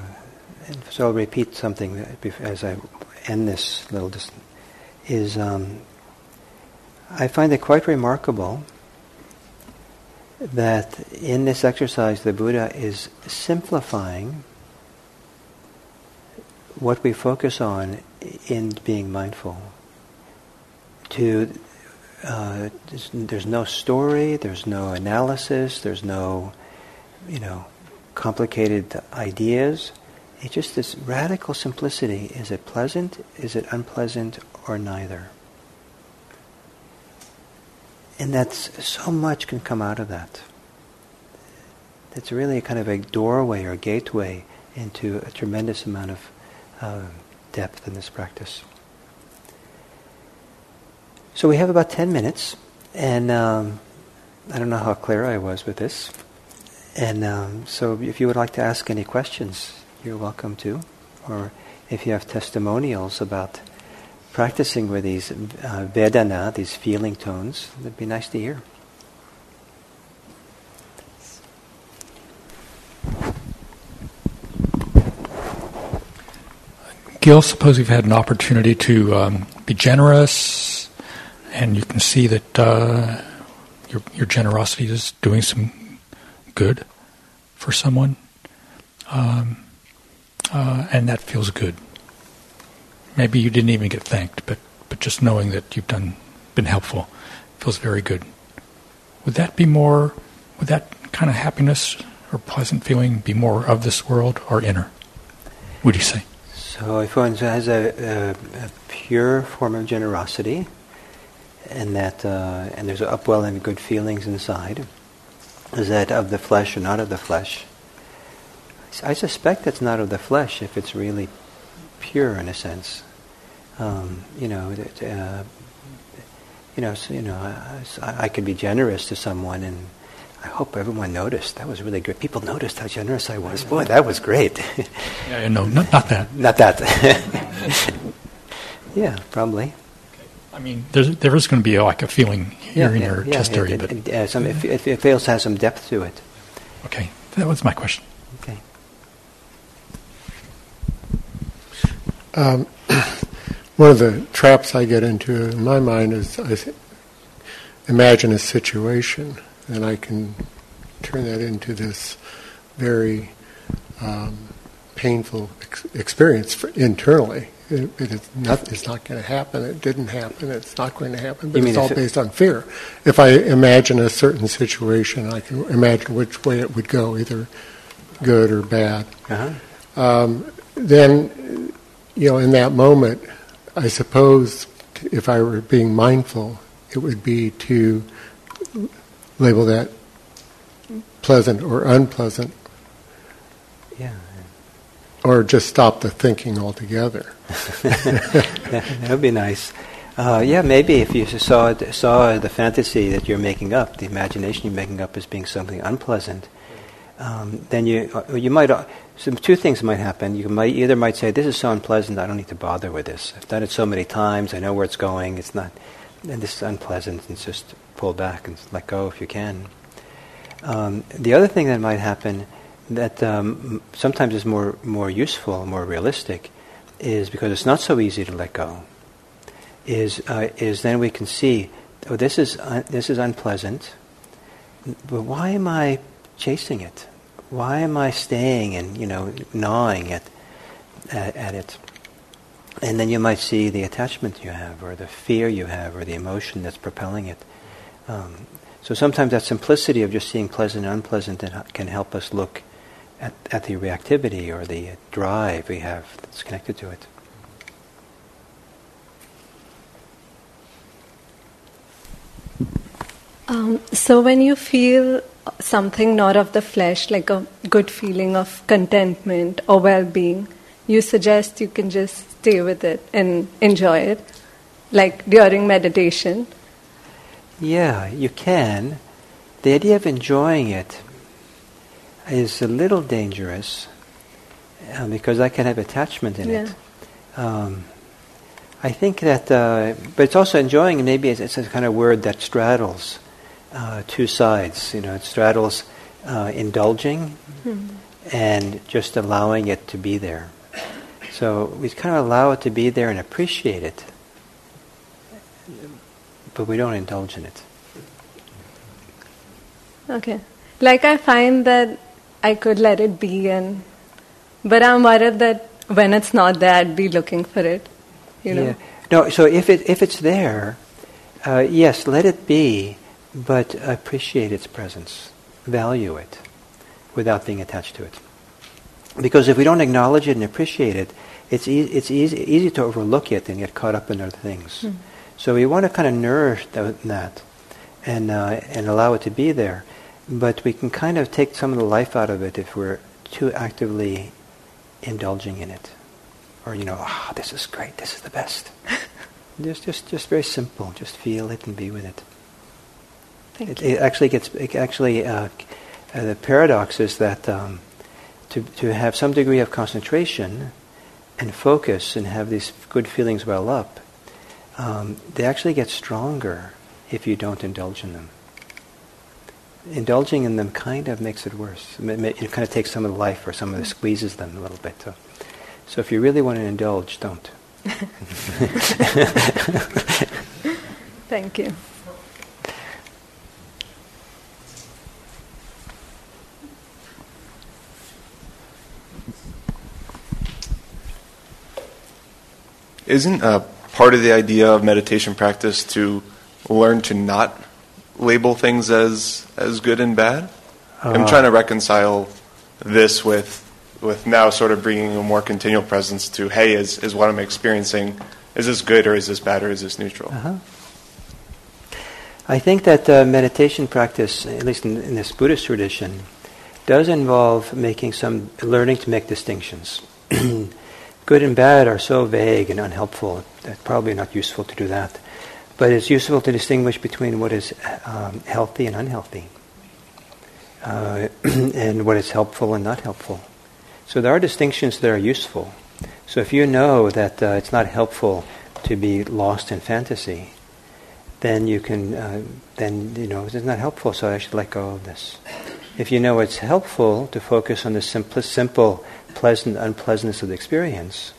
[0.89, 1.98] so I'll repeat something
[2.39, 2.78] as I
[3.30, 4.10] end this little.
[4.10, 4.32] Dis-
[5.08, 5.80] is um,
[7.10, 8.63] I find it quite remarkable
[10.39, 14.44] that in this exercise the Buddha is simplifying
[16.80, 18.00] what we focus on
[18.48, 19.58] in being mindful.
[21.10, 21.52] To
[22.24, 26.54] uh, there's, there's no story, there's no analysis, there's no,
[27.28, 27.65] you know,
[28.13, 29.92] complicated ideas.
[30.41, 32.28] It's just this radical simplicity.
[32.28, 33.25] Is it pleasant?
[33.38, 34.39] Is it unpleasant?
[34.68, 35.30] Or neither?
[38.18, 40.41] And that's so much can come out of that.
[42.16, 44.43] It's really kind of a doorway or a gateway
[44.76, 46.32] into a tremendous amount of
[46.82, 47.05] uh,
[47.51, 48.64] depth in this practice.
[51.34, 52.57] So we have about 10 minutes,
[52.93, 53.80] and um,
[54.51, 56.11] I don't know how clear I was with this.
[56.97, 60.82] And um, so if you would like to ask any questions, you're welcome to.
[61.28, 61.52] Or
[61.89, 63.62] if you have testimonials about
[64.34, 68.62] practicing with these uh, Vedana, these feeling tones, it'd be nice to hear.
[77.22, 80.89] Gil, suppose you've had an opportunity to um, be generous,
[81.52, 83.22] and you can see that uh,
[83.89, 86.00] your your generosity is doing some
[86.56, 86.86] good
[87.56, 88.16] for someone,
[89.12, 89.58] um,
[90.54, 91.76] uh, and that feels good.
[93.18, 94.58] Maybe you didn't even get thanked, but
[94.89, 96.16] but just knowing that you've done
[96.56, 97.08] been helpful
[97.60, 98.24] feels very good.
[99.26, 100.14] Would that be more?
[100.60, 101.97] Would that kind of happiness
[102.32, 104.91] or pleasant feeling be more of this world or inner?
[105.84, 106.24] Would you say?
[106.54, 110.68] So if one has a, a, a pure form of generosity,
[111.70, 114.86] and that uh, and there's an upwelling of good feelings inside,
[115.74, 117.66] is that of the flesh or not of the flesh?
[119.04, 121.30] I suspect that's not of the flesh if it's really
[122.00, 123.04] pure in a sense.
[123.78, 125.44] Um, you know, uh,
[126.76, 129.78] you know, so, you know, I, I could be generous to someone and
[130.44, 131.58] I hope everyone noticed.
[131.58, 132.20] That was really great.
[132.20, 133.64] People noticed how generous I was.
[133.64, 134.60] Boy, that was great.
[135.30, 136.34] yeah, no, not, not that.
[136.34, 137.94] not that.
[138.96, 139.74] yeah, probably.
[140.54, 143.26] I mean, there's, there is going to be like a feeling here yeah, in your
[143.26, 143.76] yeah, chest area.
[143.76, 146.22] It, it, some, it, it, it feels has some depth to it.
[146.86, 148.04] Okay, that was my question.
[148.42, 148.58] Okay.
[152.36, 152.65] Um,
[153.77, 156.57] one of the traps I get into in my mind is I
[157.88, 160.36] imagine a situation and I can
[161.01, 162.17] turn that into this
[162.77, 163.30] very
[164.01, 164.38] um,
[164.95, 167.47] painful ex- experience for, internally.
[167.69, 169.63] It, it is not, it's not going to happen.
[169.63, 170.49] It didn't happen.
[170.49, 171.51] It's not going to happen.
[171.51, 172.65] But it's all based on fear.
[173.05, 177.47] If I imagine a certain situation, I can imagine which way it would go, either
[178.23, 179.05] good or bad.
[179.30, 180.01] Uh-huh.
[180.01, 181.71] Um, then,
[182.20, 183.24] you know, in that moment,
[183.78, 184.67] I suppose
[185.09, 186.59] if I were being mindful,
[186.91, 188.03] it would be to
[189.39, 189.89] label that
[191.22, 192.53] pleasant or unpleasant.
[193.97, 194.15] Yeah.
[195.24, 197.34] Or just stop the thinking altogether.
[197.84, 199.72] that would be nice.
[200.17, 204.65] Uh, yeah, maybe if you saw saw the fantasy that you're making up, the imagination
[204.65, 206.49] you're making up as being something unpleasant,
[207.20, 208.86] um, then you uh, you might uh,
[209.17, 210.36] some two things might happen.
[210.36, 213.05] You might either might say this is so unpleasant, I don't need to bother with
[213.05, 213.34] this.
[213.36, 215.38] I've done it so many times, I know where it's going.
[215.38, 215.72] It's not,
[216.24, 217.28] and this is unpleasant.
[217.28, 219.65] And just pull back and let go if you can.
[220.63, 222.47] Um, the other thing that might happen
[222.89, 226.49] that um, sometimes is more, more useful, more realistic,
[226.99, 228.84] is because it's not so easy to let go,
[229.86, 231.70] is, uh, is then we can see,
[232.09, 233.93] oh, this is, un- this is unpleasant,
[235.07, 235.99] but why am I
[236.38, 237.07] chasing it?
[237.50, 240.24] Why am I staying and, you know, gnawing at,
[241.12, 241.78] at, at it?
[242.82, 246.06] And then you might see the attachment you have, or the fear you have, or
[246.06, 247.43] the emotion that's propelling it.
[248.08, 248.47] Um,
[248.82, 251.43] so sometimes that simplicity of just seeing pleasant and unpleasant
[251.74, 252.64] can help us look
[253.20, 257.08] at, at the reactivity or the drive we have that's connected to it.
[263.47, 265.22] Um, so when you feel
[265.60, 270.47] something not of the flesh, like a good feeling of contentment or well-being,
[270.88, 274.20] you suggest you can just stay with it and enjoy it,
[274.91, 276.47] like during meditation.
[277.60, 279.00] Yeah, you can.
[279.62, 281.02] The idea of enjoying it
[282.30, 283.88] is a little dangerous
[284.93, 286.64] uh, because I can have attachment in yeah.
[286.64, 286.76] it.
[287.38, 287.84] Um,
[288.82, 291.04] I think that, uh, but it's also enjoying.
[291.04, 293.20] Maybe it's, it's, a kind of word that straddles
[293.74, 294.93] uh, two sides.
[294.93, 295.84] You know, it straddles
[296.26, 297.95] uh, indulging mm-hmm.
[298.32, 300.49] and just allowing it to be there.
[301.32, 304.03] So we kind of allow it to be there and appreciate it
[306.59, 307.63] but we don't indulge in it.
[310.09, 310.41] Okay.
[310.82, 311.97] Like I find that
[312.43, 313.82] I could let it be, and
[314.65, 317.88] but I'm worried that when it's not there, I'd be looking for it.
[318.43, 318.63] You know.
[318.63, 318.74] Yeah.
[319.09, 319.30] No.
[319.30, 320.76] So if it if it's there,
[321.47, 322.97] uh, yes, let it be,
[323.34, 325.32] but appreciate its presence,
[325.65, 326.39] value it,
[327.15, 328.19] without being attached to it.
[329.19, 331.11] Because if we don't acknowledge it and appreciate it,
[331.49, 334.84] it's e- it's easy easy to overlook it and get caught up in other things.
[334.84, 334.95] Mm.
[335.38, 337.41] So we want to kind of nourish that
[338.05, 339.86] and, uh, and allow it to be there.
[340.27, 342.99] But we can kind of take some of the life out of it if we're
[343.23, 344.32] too actively
[345.01, 345.91] indulging in it.
[346.65, 348.69] Or, you know, ah, oh, this is great, this is the best.
[349.61, 350.91] just, just, just very simple.
[350.95, 352.21] Just feel it and be with it.
[353.60, 355.49] It, it actually gets, it actually, uh,
[356.14, 357.80] uh, the paradox is that um,
[358.49, 360.72] to, to have some degree of concentration
[361.38, 363.99] and focus and have these good feelings well up
[364.80, 366.72] um, they actually get stronger
[367.12, 368.30] if you don't indulge in them.
[369.91, 371.99] Indulging in them kind of makes it worse.
[371.99, 374.62] It, kind of takes some of the life or some of the squeezes them a
[374.62, 375.01] little bit.
[375.01, 375.14] So,
[375.88, 377.51] So if you really want to indulge, don't.
[381.28, 381.74] Thank you.
[393.10, 393.62] Isn't uh,
[393.93, 396.22] part of the idea of meditation practice to
[396.70, 397.60] learn to not
[398.18, 400.43] label things as as good and bad?
[401.03, 402.30] Uh, I'm trying to reconcile
[402.86, 403.66] this with
[403.99, 407.39] with now sort of bringing a more continual presence to hey, is is what I'm
[407.39, 408.16] experiencing
[408.53, 410.30] is this good or is this bad or is this neutral?
[410.32, 410.55] Uh-huh.
[412.47, 416.20] I think that uh, meditation practice, at least in, in this Buddhist tradition,
[416.86, 420.01] does involve making some learning to make distinctions.
[421.30, 425.19] good and bad are so vague and unhelpful that probably not useful to do that.
[425.77, 427.71] But it's useful to distinguish between what is
[428.03, 429.45] um, healthy and unhealthy,
[430.84, 433.41] uh, and what is helpful and not helpful.
[434.07, 435.71] So there are distinctions that are useful.
[436.25, 438.43] So if you know that uh, it's not helpful
[438.86, 440.49] to be lost in fantasy,
[441.41, 442.41] then you can, uh,
[442.77, 444.13] then you know it's not helpful.
[444.13, 445.38] So I should let go of this.
[445.95, 449.05] If you know it's helpful to focus on the simple, simple
[449.36, 451.34] pleasant unpleasantness of the experience,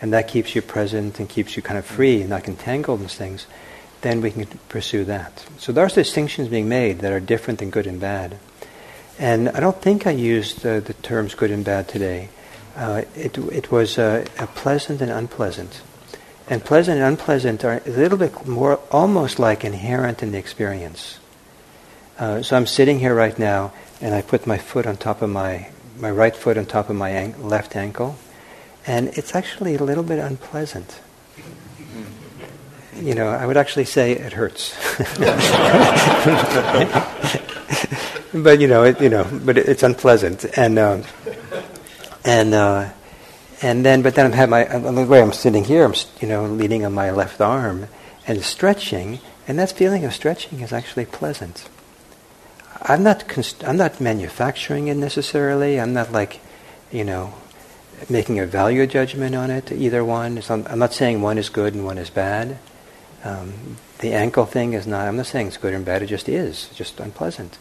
[0.00, 3.08] and that keeps you present and keeps you kind of free and not entangled in
[3.08, 3.46] things,
[4.00, 5.44] then we can pursue that.
[5.58, 8.38] So there are distinctions being made that are different than good and bad.
[9.18, 12.28] And I don't think I used uh, the terms good and bad today.
[12.76, 15.82] Uh, it, it was uh, pleasant and unpleasant.
[16.48, 21.18] And pleasant and unpleasant are a little bit more almost like inherent in the experience.
[22.18, 25.30] Uh, so I'm sitting here right now, and I put my foot on top of
[25.30, 25.68] my
[25.98, 28.16] my right foot on top of my an- left ankle,
[28.86, 31.00] and it's actually a little bit unpleasant.
[32.96, 34.76] You know, I would actually say it hurts.
[38.34, 41.04] but you know, it, you know, but it, it's unpleasant, and um,
[42.24, 42.90] and uh,
[43.62, 46.46] and then, but then I'm have my the way I'm sitting here, I'm you know
[46.46, 47.88] leaning on my left arm
[48.26, 51.68] and stretching, and that feeling of stretching is actually pleasant.
[52.82, 55.80] I'm not const- I'm not manufacturing it necessarily.
[55.80, 56.40] I'm not like,
[56.90, 57.34] you know,
[58.08, 59.70] making a value judgment on it.
[59.70, 60.42] Either one.
[60.48, 62.58] I'm not saying one is good and one is bad.
[63.24, 65.06] Um, the ankle thing is not.
[65.06, 66.02] I'm not saying it's good and bad.
[66.02, 66.66] It just is.
[66.68, 67.58] It's just unpleasant.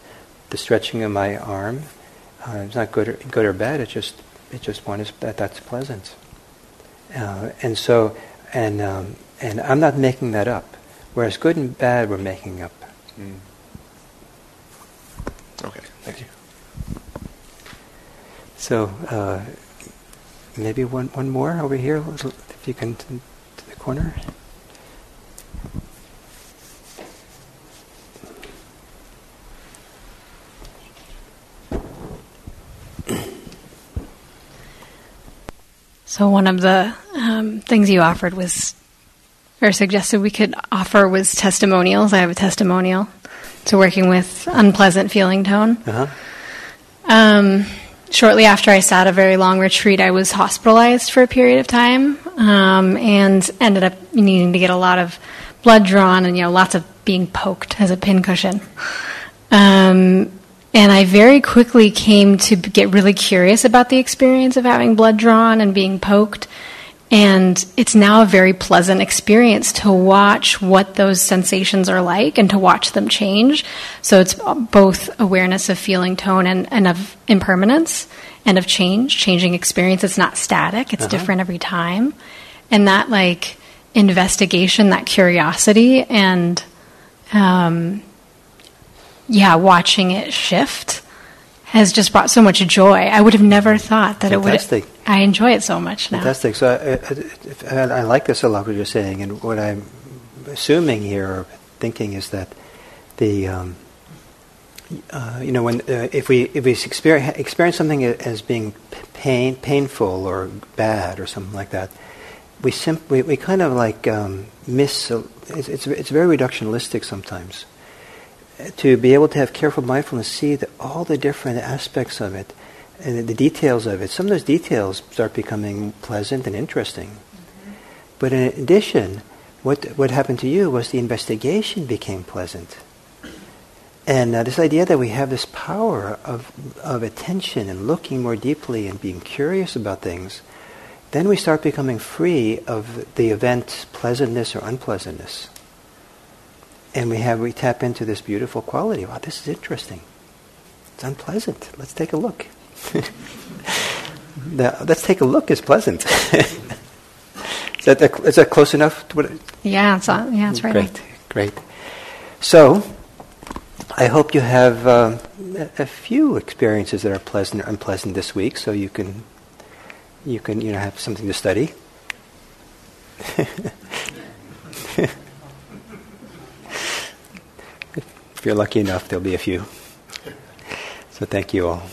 [0.50, 1.84] The stretching of my arm,
[2.48, 3.80] uh, it's not good or, good or bad.
[3.80, 4.16] It's just
[4.52, 6.16] it just one is that that's pleasant.
[7.16, 8.18] Uh, and so
[8.54, 10.76] and um, and I'm not making that up.
[11.14, 12.72] Whereas good and bad, we're making up.
[13.20, 13.36] Mm.
[15.64, 16.26] Okay, thank you.
[18.62, 19.43] So uh,
[20.55, 23.20] maybe one, one more over here, if you can, to,
[23.68, 24.14] the corner.
[36.05, 38.76] So one of the um, things you offered was,
[39.59, 42.14] or suggested we could offer was testimonials.
[42.14, 43.07] I have a testimonial
[43.66, 45.78] to working with unpleasant feeling tone.
[45.88, 46.07] Uh-huh.
[47.05, 47.66] Um,
[48.12, 51.68] shortly after I sat a very long retreat, I was hospitalized for a period of
[51.68, 55.18] time um, and ended up needing to get a lot of
[55.64, 58.62] blood drawn and you know lots of being poked as a pincushion.
[59.49, 60.32] Um,
[60.74, 65.18] and I very quickly came to get really curious about the experience of having blood
[65.18, 66.47] drawn and being poked.
[67.12, 72.49] And it's now a very pleasant experience to watch what those sensations are like and
[72.51, 73.66] to watch them change.
[74.01, 78.07] So it's both awareness of feeling tone and, and of impermanence
[78.45, 80.05] and of change, changing experience.
[80.05, 81.12] It's not static, it's uh-huh.
[81.12, 82.14] different every time.
[82.72, 83.57] And that like
[83.93, 86.64] investigation, that curiosity, and
[87.34, 88.03] um,
[89.28, 91.01] yeah, watching it shift
[91.72, 93.04] has just brought so much joy.
[93.08, 94.84] I would have never thought that Fantastic.
[94.84, 95.00] it would.
[95.08, 96.18] I enjoy it so much now.
[96.18, 96.56] Fantastic.
[96.56, 98.68] So I, I, I, like this a lot.
[98.68, 99.86] What you're saying, and what I'm
[100.48, 101.44] assuming here or
[101.80, 102.50] thinking is that
[103.18, 103.76] the um,
[105.12, 108.74] uh, you know when uh, if we if we experience, experience something as being
[109.14, 111.90] pain painful or bad or something like that,
[112.62, 115.10] we simply we kind of like um, miss.
[115.10, 117.64] it's, it's it's very reductionistic sometimes
[118.78, 122.53] to be able to have careful mindfulness, see that all the different aspects of it
[122.99, 127.09] and the details of it, some of those details start becoming pleasant and interesting.
[127.09, 127.72] Mm-hmm.
[128.20, 129.22] But in addition,
[129.64, 132.78] what, what happened to you was the investigation became pleasant.
[134.07, 136.51] And uh, this idea that we have this power of,
[136.84, 140.41] of attention and looking more deeply and being curious about things,
[141.12, 145.49] then we start becoming free of the event's pleasantness or unpleasantness
[146.94, 149.06] and we have we tap into this beautiful quality.
[149.06, 150.02] Wow, this is interesting.
[150.96, 151.72] It's unpleasant.
[151.78, 152.48] Let's take a look.
[154.46, 155.52] Now, let's take a look.
[155.52, 156.06] It's pleasant.
[156.34, 156.60] is,
[157.86, 159.08] that, is that close enough?
[159.10, 159.32] To what
[159.64, 160.74] yeah, it's on, yeah, it's right.
[160.74, 161.08] Great, on.
[161.30, 161.54] great.
[162.39, 162.84] So,
[163.98, 165.18] I hope you have uh,
[165.78, 169.24] a few experiences that are pleasant or unpleasant this week, so you can
[170.26, 171.74] you can you know have something to study.
[178.42, 179.60] if you're lucky enough, there'll be a few.
[181.12, 181.84] So thank you all.